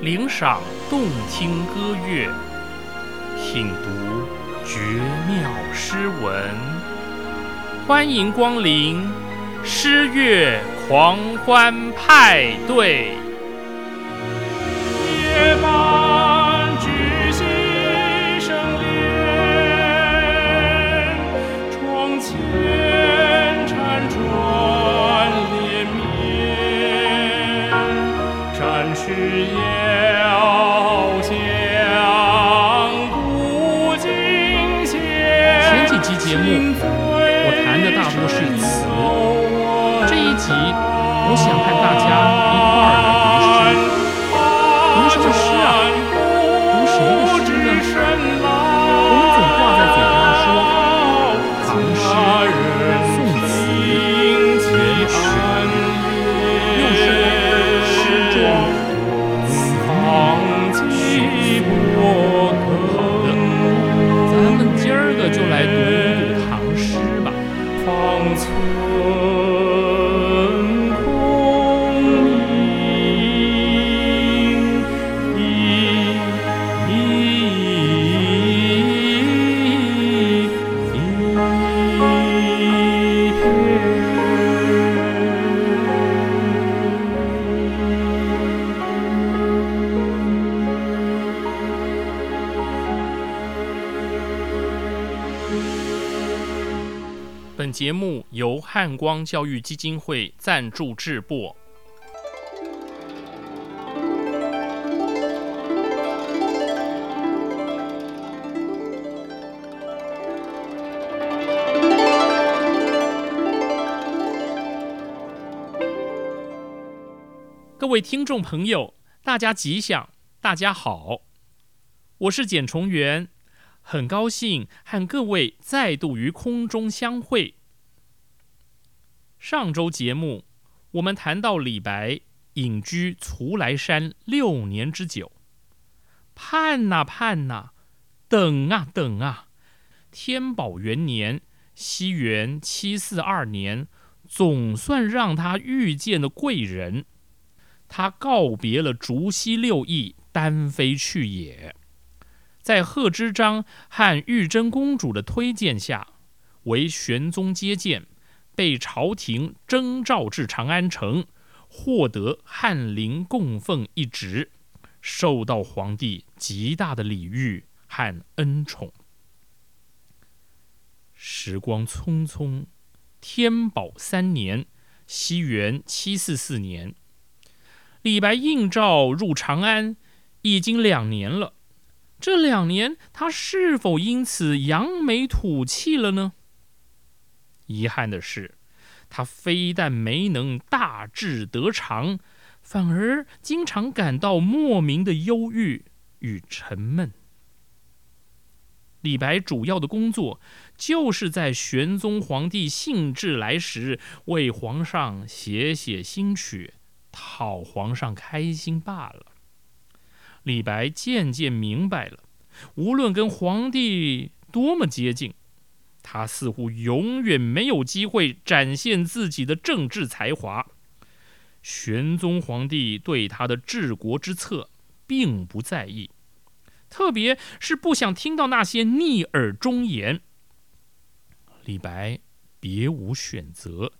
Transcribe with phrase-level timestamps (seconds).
[0.00, 2.28] 领赏动听歌乐，
[3.36, 4.28] 品读
[4.64, 4.78] 绝
[5.26, 6.54] 妙诗文。
[7.84, 9.04] 欢迎光临
[9.64, 13.16] 诗乐狂欢派对。
[98.38, 101.56] 由汉光教育基金会赞助制播。
[117.76, 118.94] 各位听众朋友，
[119.24, 121.22] 大家吉祥，大家好，
[122.18, 123.30] 我是简崇元。
[123.80, 127.57] 很高兴和各位再度于空中相会。
[129.38, 130.44] 上周节目
[130.92, 132.20] 我们谈到李白
[132.54, 135.30] 隐居徂来山六年之久，
[136.34, 137.70] 盼呐盼呐，
[138.28, 139.46] 等啊等啊，
[140.10, 141.40] 天宝元年
[141.76, 143.86] （西元七四二年），
[144.26, 147.04] 总算让他遇见了贵人，
[147.86, 151.76] 他告别了竹溪六义，单飞去也。
[152.60, 156.08] 在贺知章和玉真公主的推荐下，
[156.64, 158.06] 为玄宗接见，
[158.58, 161.24] 被朝廷征召至长安城，
[161.68, 164.50] 获得翰林供奉一职，
[165.00, 168.92] 受到皇帝极大的礼遇和恩宠。
[171.14, 172.64] 时光匆匆，
[173.20, 174.66] 天宝三年
[175.06, 176.96] （西元七四四年），
[178.02, 179.96] 李白应召入长安，
[180.42, 181.54] 已经两年了。
[182.18, 186.32] 这两年，他是否因此扬眉吐气了呢？
[187.68, 188.56] 遗憾的是，
[189.08, 192.18] 他非但没能大志得偿，
[192.60, 195.84] 反而经常感到莫名的忧郁
[196.18, 197.12] 与沉闷。
[199.02, 200.40] 李白主要的工作，
[200.76, 206.74] 就是在玄宗皇帝兴致来时，为皇上写写新曲，
[207.12, 209.26] 讨皇上开心罢了。
[210.42, 212.24] 李白渐渐明白了，
[212.74, 215.32] 无论跟皇帝多么接近，
[216.10, 220.66] 他似乎永远没有机会展现自己的政治才华。
[221.60, 224.70] 玄宗皇帝对他的治国之策
[225.06, 226.10] 并不在意，
[226.88, 230.22] 特别是不想听到那些逆耳忠言。
[231.66, 232.20] 李白
[232.58, 233.92] 别无选择，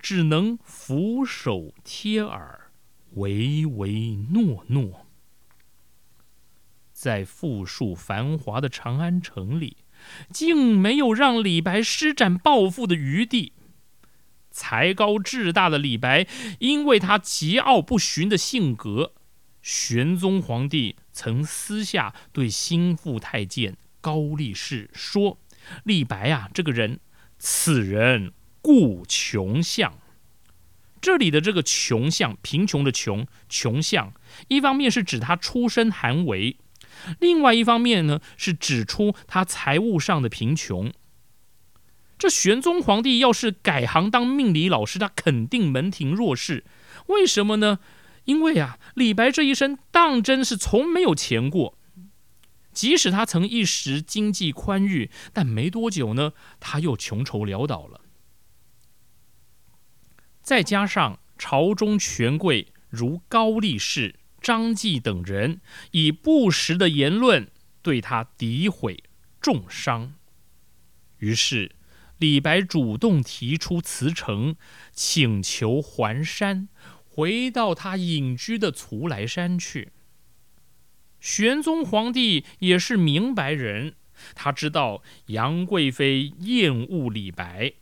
[0.00, 2.70] 只能俯首贴耳，
[3.14, 5.08] 唯唯诺诺。
[6.92, 9.78] 在富庶繁华的长安城里，
[10.32, 13.52] 竟没有让李白施展抱负的余地。
[14.50, 16.26] 才高志大的李白，
[16.58, 19.12] 因为他桀骜不驯的性格，
[19.62, 25.38] 玄宗皇帝曾私下对心腹太监高力士说
[25.84, 26.98] ：“李白啊，这个人，
[27.38, 29.94] 此人故穷相。”
[31.00, 34.12] 这里的这个穷相，贫穷的穷，穷相，
[34.48, 36.56] 一方面是指他出身寒微。
[37.20, 40.92] 另外一方面呢，是指出他财务上的贫穷。
[42.18, 46.64] 这玄宗皇帝要是改行当命理老师，他肯定门庭若市。
[47.06, 47.78] 为什么呢？
[48.24, 51.78] 因为啊，李白这一生当真是从没有钱过。
[52.72, 58.02] 即使他曾一时经济宽裕，但没多久呢，他又穷愁潦倒了。
[60.42, 67.50] 再加上朝中权贵如高力士、张继等人以不实的言论
[67.82, 69.02] 对他诋毁
[69.40, 70.14] 重伤，
[71.18, 71.72] 于是
[72.18, 74.56] 李白主动提出辞呈，
[74.92, 76.68] 请求还山，
[77.04, 79.92] 回到他隐居的徂来山去。
[81.20, 83.94] 玄宗皇帝也是明白人，
[84.34, 87.72] 他知道杨贵妃厌恶李白，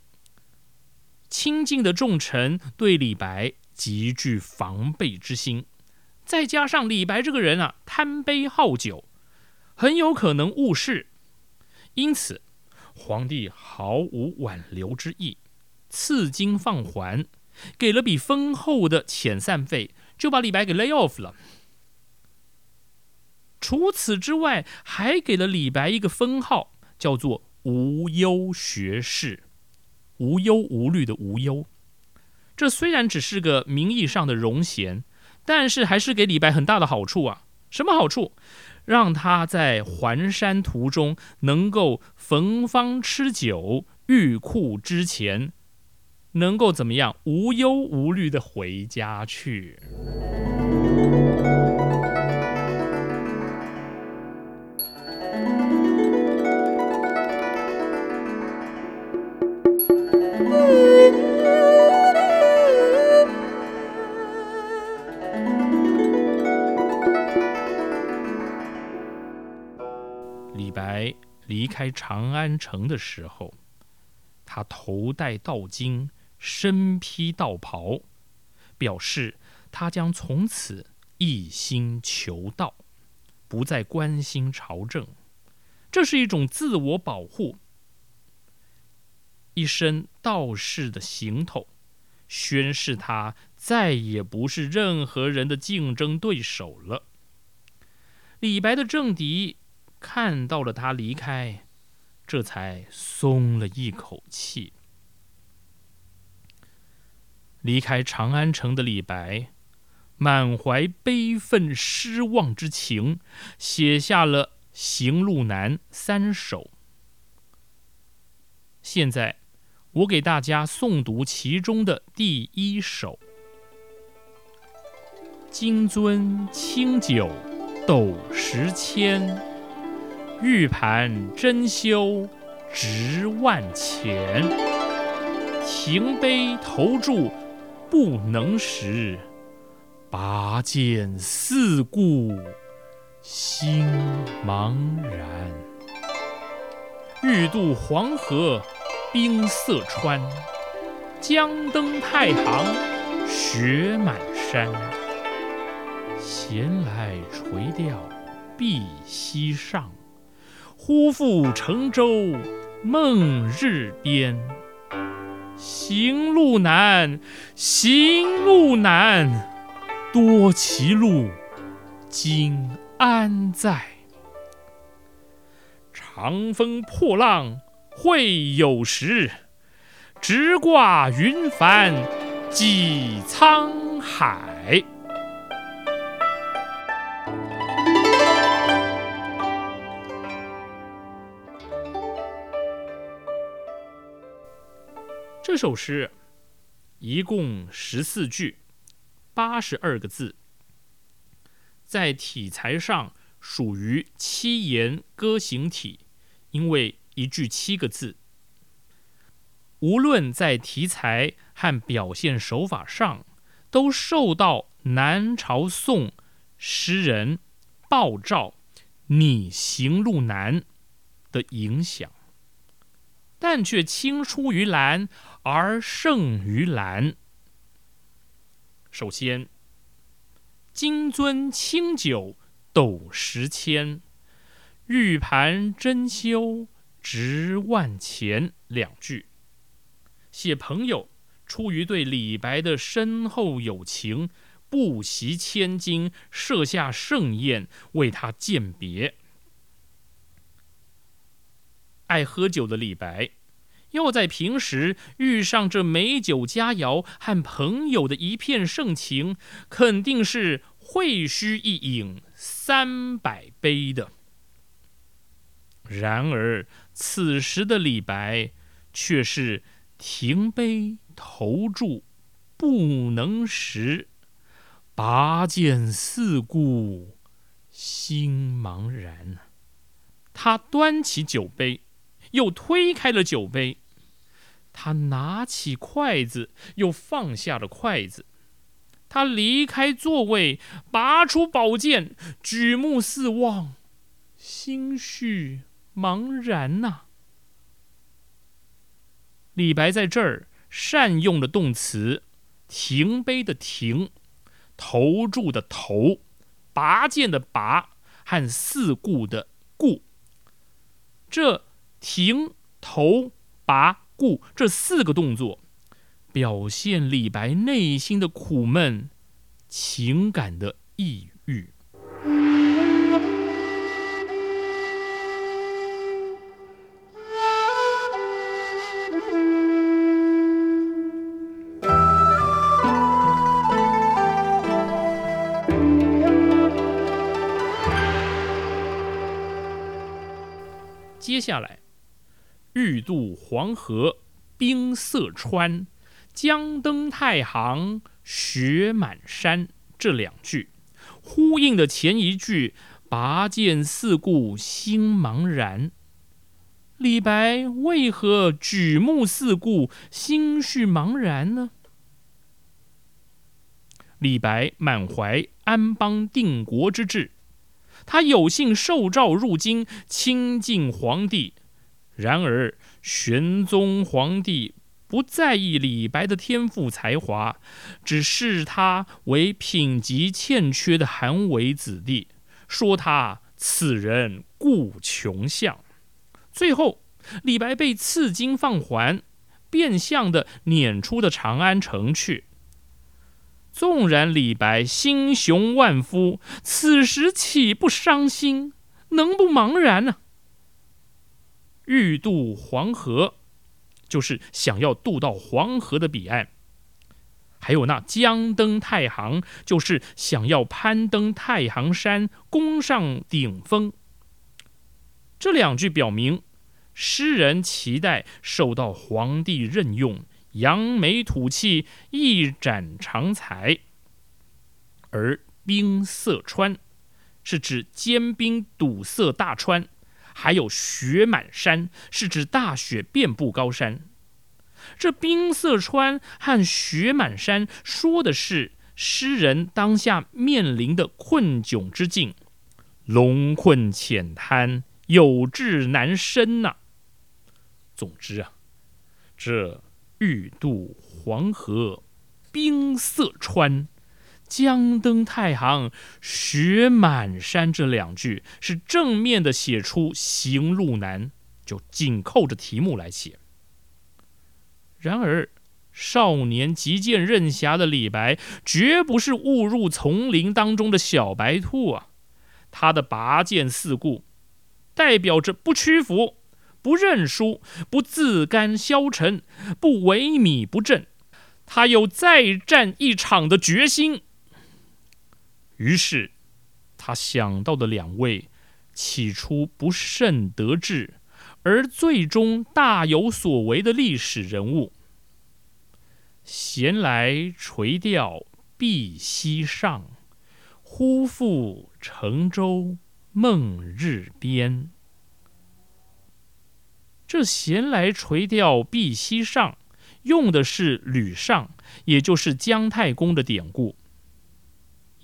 [1.29, 5.65] 亲近的重臣对李白极具防备之心。
[6.27, 9.05] 再加上李白这个人啊，贪杯好酒，
[9.73, 11.07] 很有可能误事，
[11.93, 12.41] 因此
[12.93, 15.37] 皇帝毫无挽留之意，
[15.89, 17.25] 赐金放还，
[17.77, 21.33] 给了笔丰厚的遣散费，就把李白给 lay off 了。
[23.61, 29.43] 除此之外，还给了李白一个封号，叫做无忧学士，
[30.17, 31.65] 无忧无虑的无忧。
[32.57, 35.05] 这虽然只是个名义上的荣衔。
[35.47, 37.43] 但是还是给李白很大的好处啊！
[37.69, 38.33] 什么好处？
[38.83, 45.53] 让他在环山途中能够逢方吃酒，遇库之前，
[46.33, 49.79] 能够怎么样无忧无虑的回家去。
[71.47, 73.53] 离开长安城的时候，
[74.45, 78.01] 他头戴道巾，身披道袍，
[78.77, 79.37] 表示
[79.71, 80.85] 他将从此
[81.17, 82.75] 一心求道，
[83.47, 85.07] 不再关心朝政。
[85.89, 87.57] 这是一种自我保护，
[89.53, 91.65] 一身道士的行头，
[92.27, 97.03] 宣示他再也不是任何人的竞争对手了。
[98.41, 99.55] 李白的政敌。
[100.09, 101.65] 看到了他离开，
[102.25, 104.71] 这才松了一口气。
[107.61, 109.49] 离开长安城的李白，
[110.15, 113.19] 满怀悲愤失望之情，
[113.59, 116.71] 写下了《行路难》三首。
[118.81, 119.39] 现在，
[119.91, 123.19] 我给大家诵读其中的第一首
[125.51, 127.29] ：“金樽清酒
[127.85, 129.37] 斗十千。”
[130.41, 132.27] 玉盘珍羞
[132.71, 134.43] 值万钱，
[135.65, 137.31] 停杯投箸
[137.89, 139.17] 不能食，
[140.11, 142.37] 拔剑四顾
[143.23, 143.83] 心
[144.45, 145.27] 茫然。
[147.23, 148.61] 欲渡黄河
[149.11, 150.21] 冰塞川，
[151.19, 154.71] 将登太行雪满山。
[156.19, 157.97] 闲来垂钓
[158.55, 159.91] 碧溪上。
[160.79, 162.07] 忽复乘舟
[162.83, 164.39] 梦日边，
[165.57, 167.19] 行路难，
[167.55, 169.49] 行路难，
[170.13, 171.29] 多歧路，
[172.07, 172.69] 今
[172.99, 173.81] 安在？
[175.91, 177.59] 长风破浪
[177.89, 179.31] 会有时，
[180.21, 181.91] 直挂云帆
[182.51, 184.83] 济沧海。
[195.57, 196.11] 这首诗
[196.99, 198.59] 一共十四句，
[199.33, 200.35] 八十二个字，
[201.83, 206.01] 在体裁上属于七言歌行体，
[206.51, 208.17] 因为一句七个字。
[209.79, 213.25] 无论在题材和表现手法上，
[213.71, 216.11] 都受到南朝宋
[216.59, 217.39] 诗人
[217.89, 218.53] 鲍照
[219.09, 220.61] “你行路难”
[221.33, 222.11] 的影响。
[223.39, 225.09] 但却青出于蓝
[225.43, 227.15] 而胜于蓝。
[228.91, 229.47] 首先
[230.73, 232.37] ，“金樽清酒
[232.73, 234.01] 斗十千，
[234.87, 236.67] 玉盘珍羞
[237.01, 239.27] 值万钱”两句，
[240.31, 241.09] 写朋友
[241.45, 244.29] 出于对李白的深厚友情，
[244.69, 249.15] 不惜千金设下盛宴为他饯别。
[252.07, 253.31] 爱喝酒的李白，
[253.91, 259.37] 要在平时遇上这美酒佳肴和朋友的一片盛情，
[259.69, 264.11] 肯定是会须一饮三百杯的。
[265.87, 268.51] 然而此时的李白
[268.91, 269.63] 却是
[269.97, 272.03] 停杯投箸
[272.57, 274.09] 不能食，
[274.93, 277.17] 拔剑四顾，
[277.69, 279.39] 心茫然。
[280.33, 281.81] 他端起酒杯，
[282.31, 283.77] 又推开了酒杯。
[284.73, 288.25] 他拿起筷子，又放下了筷子。
[289.09, 290.59] 他离开座位，
[290.91, 293.73] 拔出宝剑，举目四望，
[294.35, 295.61] 心绪
[295.95, 297.03] 茫然呐。
[299.53, 302.21] 李白在这儿善用了动词
[302.67, 304.11] “停杯”的“停”，
[304.77, 306.19] 投注的“投”，
[306.73, 310.03] 拔剑的“拔”和四顾的“顾”。
[311.31, 311.65] 这
[312.09, 313.33] 停、投、
[313.65, 315.59] 拔、顾这四个动作，
[316.31, 319.09] 表现李白内心的苦闷、
[319.67, 321.73] 情感的抑郁。
[341.19, 341.76] 接下来
[342.77, 344.17] ，“欲渡黄河
[344.55, 345.87] 冰塞川，
[346.31, 349.67] 将登太行雪满山”
[349.97, 350.69] 这两句，
[351.23, 352.75] 呼应的前一句
[353.09, 355.89] “拔剑四顾心茫然”。
[356.99, 361.71] 李白为何举目四顾，心绪茫然呢？
[364.19, 367.31] 李白满怀安邦定国之志。
[368.05, 371.55] 他有幸受诏入京亲近皇帝，
[372.17, 374.73] 然而玄宗皇帝
[375.07, 377.57] 不在意李白的天赋才华，
[378.03, 382.27] 只视他为品级欠缺的寒微子弟，
[382.67, 385.79] 说他此人故穷相。
[386.51, 387.03] 最后，
[387.43, 389.21] 李白被赐金放还，
[389.69, 392.45] 变相的撵出的长安城去。
[393.71, 398.73] 纵然李白心雄万夫，此时岂不伤心？
[399.09, 400.15] 能不茫然呢？
[401.87, 403.33] 欲渡黄河，
[404.07, 406.45] 就是想要渡到黄河的彼岸；
[407.59, 413.91] 还有那将登太行，就是想要攀登太行山，攻上顶峰。
[415.39, 416.41] 这两句表明，
[416.93, 420.23] 诗人期待受到皇帝任用。
[420.53, 423.77] 扬眉吐气，一展长才。
[425.11, 426.77] 而冰塞川，
[427.43, 429.83] 是指坚冰堵塞大川；
[430.39, 434.01] 还有雪满山，是指大雪遍布高山。
[434.99, 442.35] 这冰塞川和雪满山，说的是诗人当下面临的困窘之境，
[443.05, 446.75] 龙困浅滩，有志难伸呐。
[447.95, 448.51] 总之啊，
[449.35, 449.81] 这。
[450.19, 452.01] 欲渡黄河
[452.51, 453.87] 冰塞川，
[454.47, 457.71] 将登太行雪满山。
[457.71, 461.31] 这两句是正面的写出行路难，
[461.65, 463.37] 就紧扣着题目来写。
[464.97, 465.49] 然而，
[465.91, 472.07] 少年急剑任侠的李白，绝不是误入丛林当中的小白兔啊！
[472.71, 474.23] 他的拔剑四顾，
[474.93, 476.37] 代表着不屈服。
[476.79, 479.41] 不认输，不自甘消沉，
[479.79, 481.07] 不萎靡不振，
[481.65, 484.21] 他有再战一场的决心。
[485.77, 486.31] 于是，
[486.97, 488.49] 他想到的两位
[488.93, 491.15] 起初不甚得志，
[491.63, 494.91] 而最终大有所为的历史人物：
[496.43, 500.09] 闲来垂钓碧溪上，
[500.81, 502.97] 忽复乘舟
[503.31, 504.89] 梦日边。
[507.27, 509.77] 这“闲来垂钓碧溪上”
[510.23, 511.69] 用的是吕尚，
[512.05, 513.95] 也就是姜太公的典故。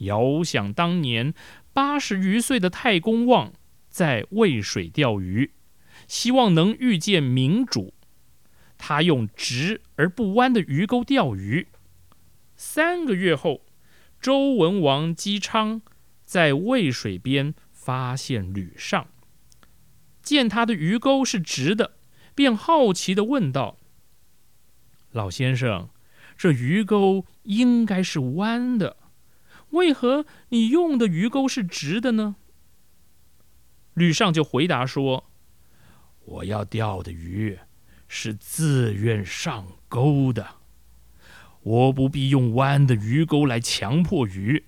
[0.03, 1.33] 遥想当年，
[1.74, 3.53] 八十余岁的太公望
[3.89, 5.51] 在渭水钓鱼，
[6.07, 7.93] 希望能遇见明主。
[8.77, 11.67] 他用直而不弯的鱼钩钓鱼。
[12.55, 13.65] 三个月后，
[14.19, 15.81] 周文王姬昌
[16.25, 19.07] 在渭水边发现吕尚。
[20.22, 21.98] 见他的鱼钩是直的，
[22.33, 23.77] 便好奇的问道
[25.12, 25.89] ：“老先生，
[26.38, 28.98] 这鱼钩应该是弯的，
[29.74, 32.38] 为何你用的鱼钩是直的呢？”
[33.94, 35.30] 吕尚就回答说
[36.25, 37.60] ：“我要钓的鱼
[38.08, 40.56] 是自愿上钩的，
[41.62, 44.63] 我不必用弯的鱼钩来强迫鱼，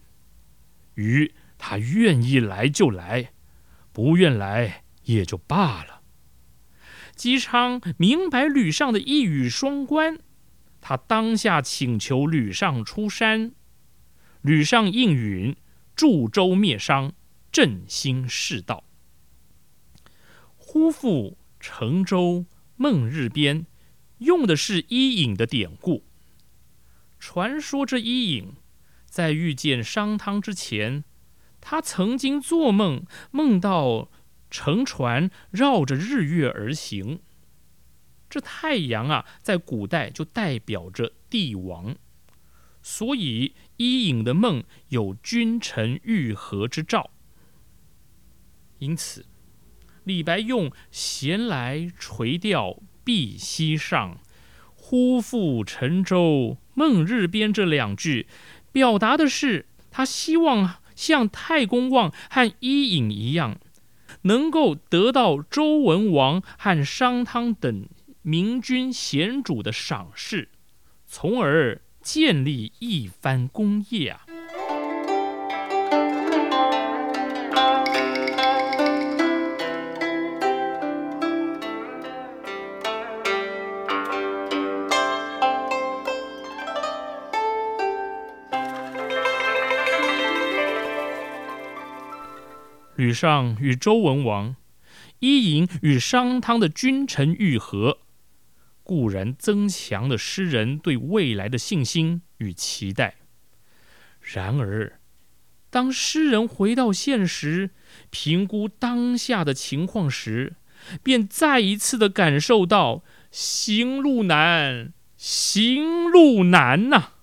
[0.93, 3.31] 鱼它愿意来就来，
[3.91, 6.01] 不愿来。”也就罢了。
[7.15, 10.17] 姬昌明白吕尚的一语双关，
[10.81, 13.51] 他当下请求吕尚出山。
[14.45, 15.55] 吕尚应允，
[15.95, 17.13] 助周灭商，
[17.51, 18.83] 振兴世道。
[20.55, 23.65] 忽复成周梦日边，
[24.19, 26.05] 用的是伊尹的典故。
[27.17, 28.53] 传说这伊尹
[29.07, 31.03] 在遇见商汤之前，
[31.59, 34.11] 他曾经做梦，梦到
[34.51, 37.19] 乘船绕着日月而行。
[38.29, 41.95] 这太阳啊，在古代就代表着帝王，
[42.83, 47.11] 所以伊尹的梦有君臣愈合之兆。
[48.79, 49.25] 因此，
[50.03, 54.19] 李白用“闲来垂钓碧溪上，
[54.75, 58.27] 忽复乘舟梦日边”这两句，
[58.71, 63.57] 表达的是他希望像太公望和伊尹一样，
[64.23, 67.87] 能够得到周文王和商汤等。
[68.21, 70.49] 明君贤主的赏识，
[71.05, 74.21] 从而建立一番功业啊！
[92.95, 94.55] 吕尚与周文王，
[95.19, 97.97] 伊尹与商汤的君臣愈合。
[98.85, 103.15] 固然增强了诗人对未来的信心与期待，
[104.21, 104.99] 然而，
[105.71, 107.71] 当诗人回到现实，
[108.11, 110.57] 评估当下的情况时，
[111.01, 117.13] 便再一次的感受到行路难，行路难呐！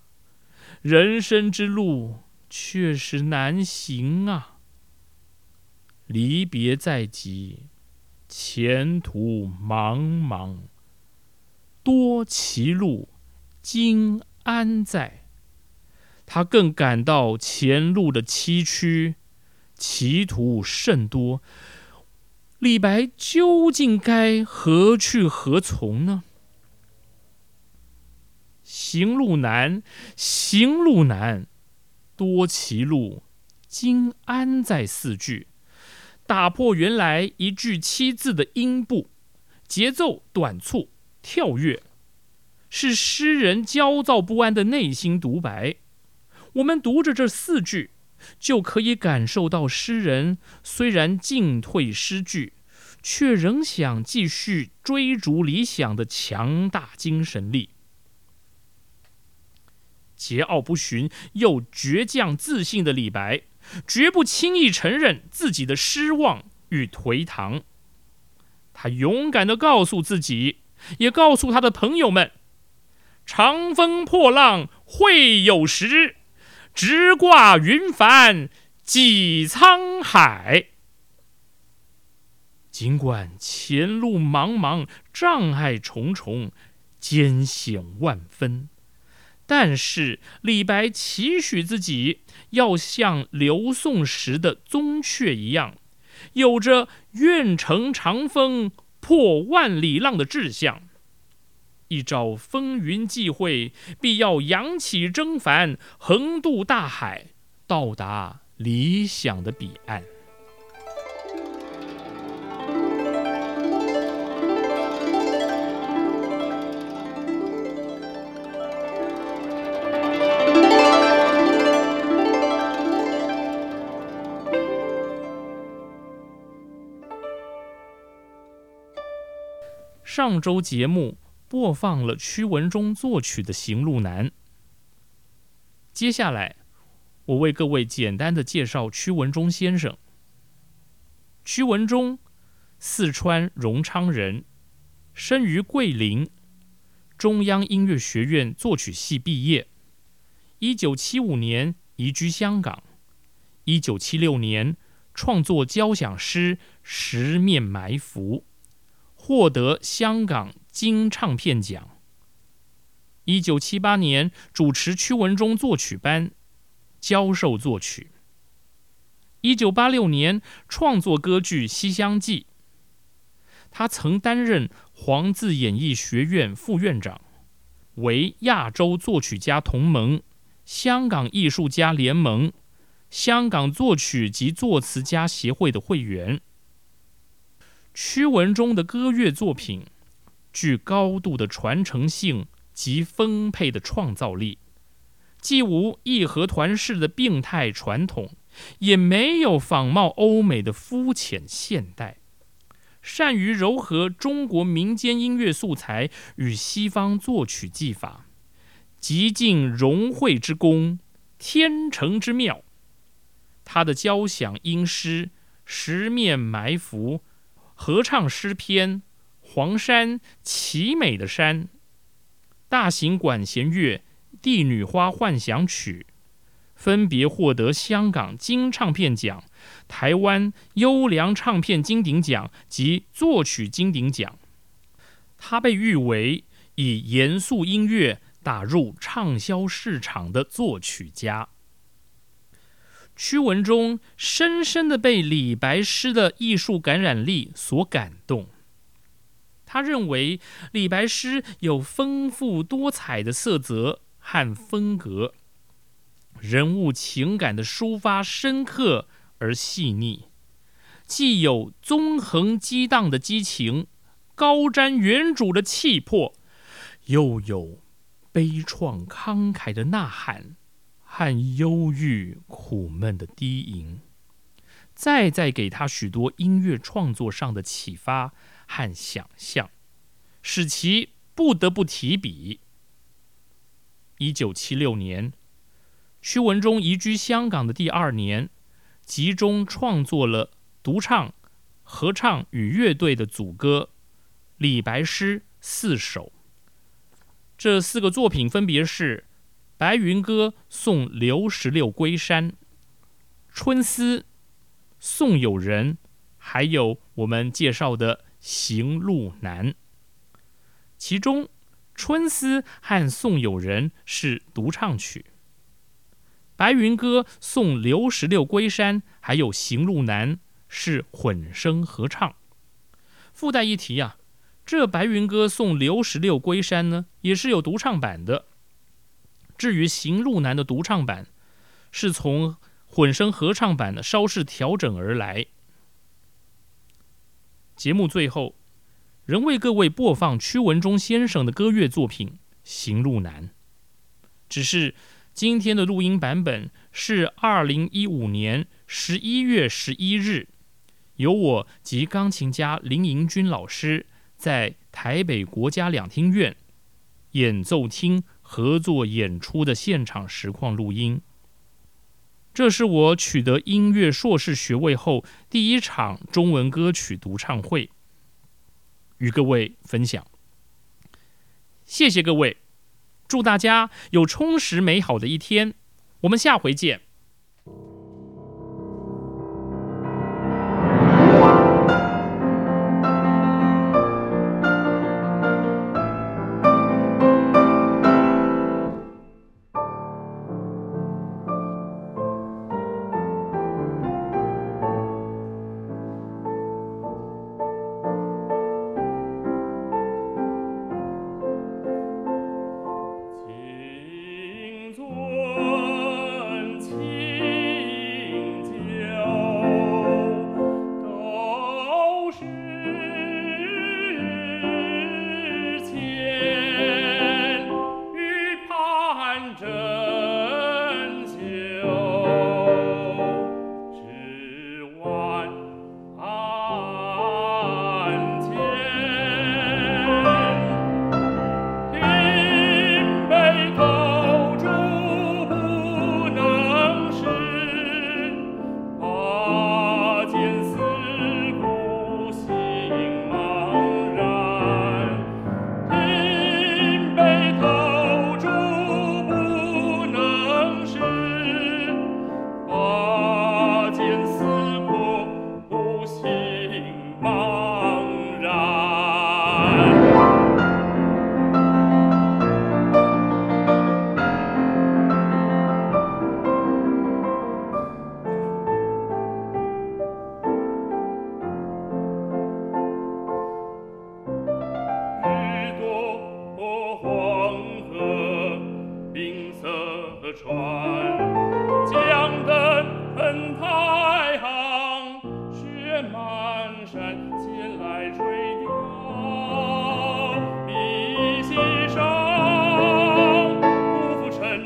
[0.81, 4.57] 人生之路确实难行啊！
[6.07, 7.67] 离别在即，
[8.27, 10.57] 前途茫茫。
[11.83, 13.09] 多歧路，
[13.61, 15.25] 今安在？
[16.25, 19.15] 他更感到前路的崎岖，
[19.77, 21.41] 歧途甚多。
[22.59, 26.23] 李白究竟该何去何从呢？
[28.63, 29.83] 行路难，
[30.15, 31.45] 行路难，
[32.15, 33.23] 多歧路，
[33.67, 34.87] 今安在？
[34.87, 35.47] 四句
[36.25, 39.09] 打破原来一句七字的音部，
[39.67, 40.92] 节奏短促。
[41.23, 41.81] 跳跃
[42.69, 45.77] 是诗人焦躁不安的内心独白。
[46.55, 47.91] 我们读着这四句，
[48.37, 52.53] 就可以感受到诗人虽然进退失据，
[53.01, 57.69] 却仍想继续追逐理想的强大精神力。
[60.17, 63.43] 桀骜不驯又倔强自信的李白，
[63.87, 67.63] 绝不轻易承认自己的失望与颓唐。
[68.73, 70.62] 他勇敢的告诉自己。
[70.99, 72.31] 也告诉他的朋友们
[73.25, 76.17] ：“长风破浪会有时，
[76.73, 78.49] 直挂云帆
[78.83, 80.67] 济沧海。”
[82.71, 86.51] 尽管前路茫茫，障碍重重，
[86.99, 88.67] 艰险万分，
[89.45, 95.75] 但是李白期许自己要像刘宋时的宗悫一样，
[96.33, 98.71] 有着愿乘长风。
[99.03, 100.83] 破万里浪的志向，
[101.89, 107.27] 一朝风云际会，必要扬起征帆，横渡大海，
[107.67, 110.12] 到达理想的彼岸。
[130.23, 131.17] 上周节目
[131.49, 134.27] 播放了屈文忠作曲的《行路难》，
[135.91, 136.55] 接下来
[137.25, 139.97] 我为各位简单的介绍屈文忠先生。
[141.43, 142.19] 屈文忠，
[142.79, 144.45] 四川荣昌人，
[145.13, 146.29] 生于桂林，
[147.17, 149.67] 中央音乐学院作曲系毕业。
[150.59, 152.81] 一九七五年移居香港，
[153.65, 154.77] 一九七六年
[155.13, 158.45] 创作交响诗《十面埋伏》。
[159.25, 161.97] 获得香港金唱片奖。
[163.23, 166.31] 一九七八年主持屈文忠作曲班，
[166.99, 168.11] 教授作曲。
[169.39, 172.41] 一九八六年创作歌剧《西厢记》。
[173.71, 177.21] 他曾担任黄字演艺学院副院长，
[177.95, 180.21] 为亚洲作曲家同盟、
[180.65, 182.51] 香港艺术家联盟、
[183.09, 186.41] 香港作曲及作词家协会的会员。
[187.93, 189.85] 曲文中的歌乐作品
[190.51, 194.57] 具高度的传承性及丰沛的创造力，
[195.39, 198.31] 既无义和团式的病态传统，
[198.79, 202.17] 也没有仿冒欧美的肤浅现代，
[203.01, 208.25] 善于糅合中国民间音乐素材与西方作曲技法，
[208.99, 210.97] 极尽融汇之功，
[211.37, 212.63] 天成之妙。
[213.63, 215.27] 他的交响音诗
[215.63, 217.17] 《十面埋伏》，
[217.83, 219.01] 合唱诗篇
[219.41, 221.65] 《黄山奇美的山》，
[222.69, 223.97] 大型管弦乐。
[224.41, 226.07] 《帝女花幻想曲》
[226.75, 229.43] 分别获得香港金唱片奖、
[229.89, 234.39] 台湾优良唱片金鼎奖及作曲金鼎奖。
[235.37, 241.49] 他被誉为以严肃音乐打入畅销市场的作曲家。
[243.15, 248.47] 屈文中深深的被李白诗的艺术感染力所感动。
[249.65, 250.39] 他认为
[250.71, 253.99] 李白诗有丰富多彩的色泽。
[254.25, 255.33] 和风格，
[256.39, 260.29] 人物情感的抒发深刻而细腻，
[261.05, 263.87] 既有纵横激荡的激情，
[264.33, 266.33] 高瞻远瞩的气魄，
[267.07, 267.81] 又有
[268.31, 270.55] 悲怆慷慨的呐喊
[271.15, 273.99] 和忧郁苦闷的低吟，
[274.95, 278.33] 再再给他许多音乐创作上的启发
[278.65, 279.69] 和想象，
[280.41, 282.61] 使其不得不提笔。
[284.17, 285.33] 一九七六年，
[286.19, 288.49] 屈文中移居香港的第二年，
[289.05, 290.49] 集中创作了
[290.81, 291.31] 独唱、
[291.83, 293.91] 合唱与乐队的组歌
[294.57, 296.33] 《李白诗》四首。
[297.55, 299.27] 这四个作品分别是
[299.83, 302.51] 《白云歌送刘十六归山》、
[303.49, 304.19] 《春思》、
[304.97, 305.95] 《送友人》，
[306.37, 309.71] 还有我们介绍的《行路难》。
[310.97, 311.43] 其中。
[311.95, 315.25] 《春思》和《送友人》是独唱曲，
[316.55, 320.37] 《白云歌》送刘十六归山，还有《行路难》
[320.69, 322.33] 是混声合唱。
[323.33, 324.15] 附带一提啊，
[324.65, 328.45] 这《白云歌》送刘十六归山呢，也是有独唱版的。
[329.57, 331.27] 至于《行路难》的独唱版，
[331.91, 335.45] 是从混声合唱版的稍事调整而来。
[337.75, 338.55] 节目最后。
[339.25, 342.27] 仍为各位播放屈文忠先生的歌乐作品
[342.61, 343.47] 《行路难》，
[344.49, 344.95] 只是
[345.33, 350.49] 今天的录音版本是二零一五年十一月十一日，
[351.15, 356.57] 由我及钢琴家林盈君老师在台北国家两厅院
[357.31, 361.21] 演奏厅合作演出的现场实况录音。
[362.53, 367.89] 这是我取得音乐硕士学位后第一场中文歌曲独唱会。
[369.17, 370.27] 与各位分享，
[371.83, 372.57] 谢谢各位，
[373.27, 375.73] 祝大家有充实美好的一天，
[376.21, 377.01] 我们下回见。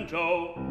[0.08, 0.67] Joe.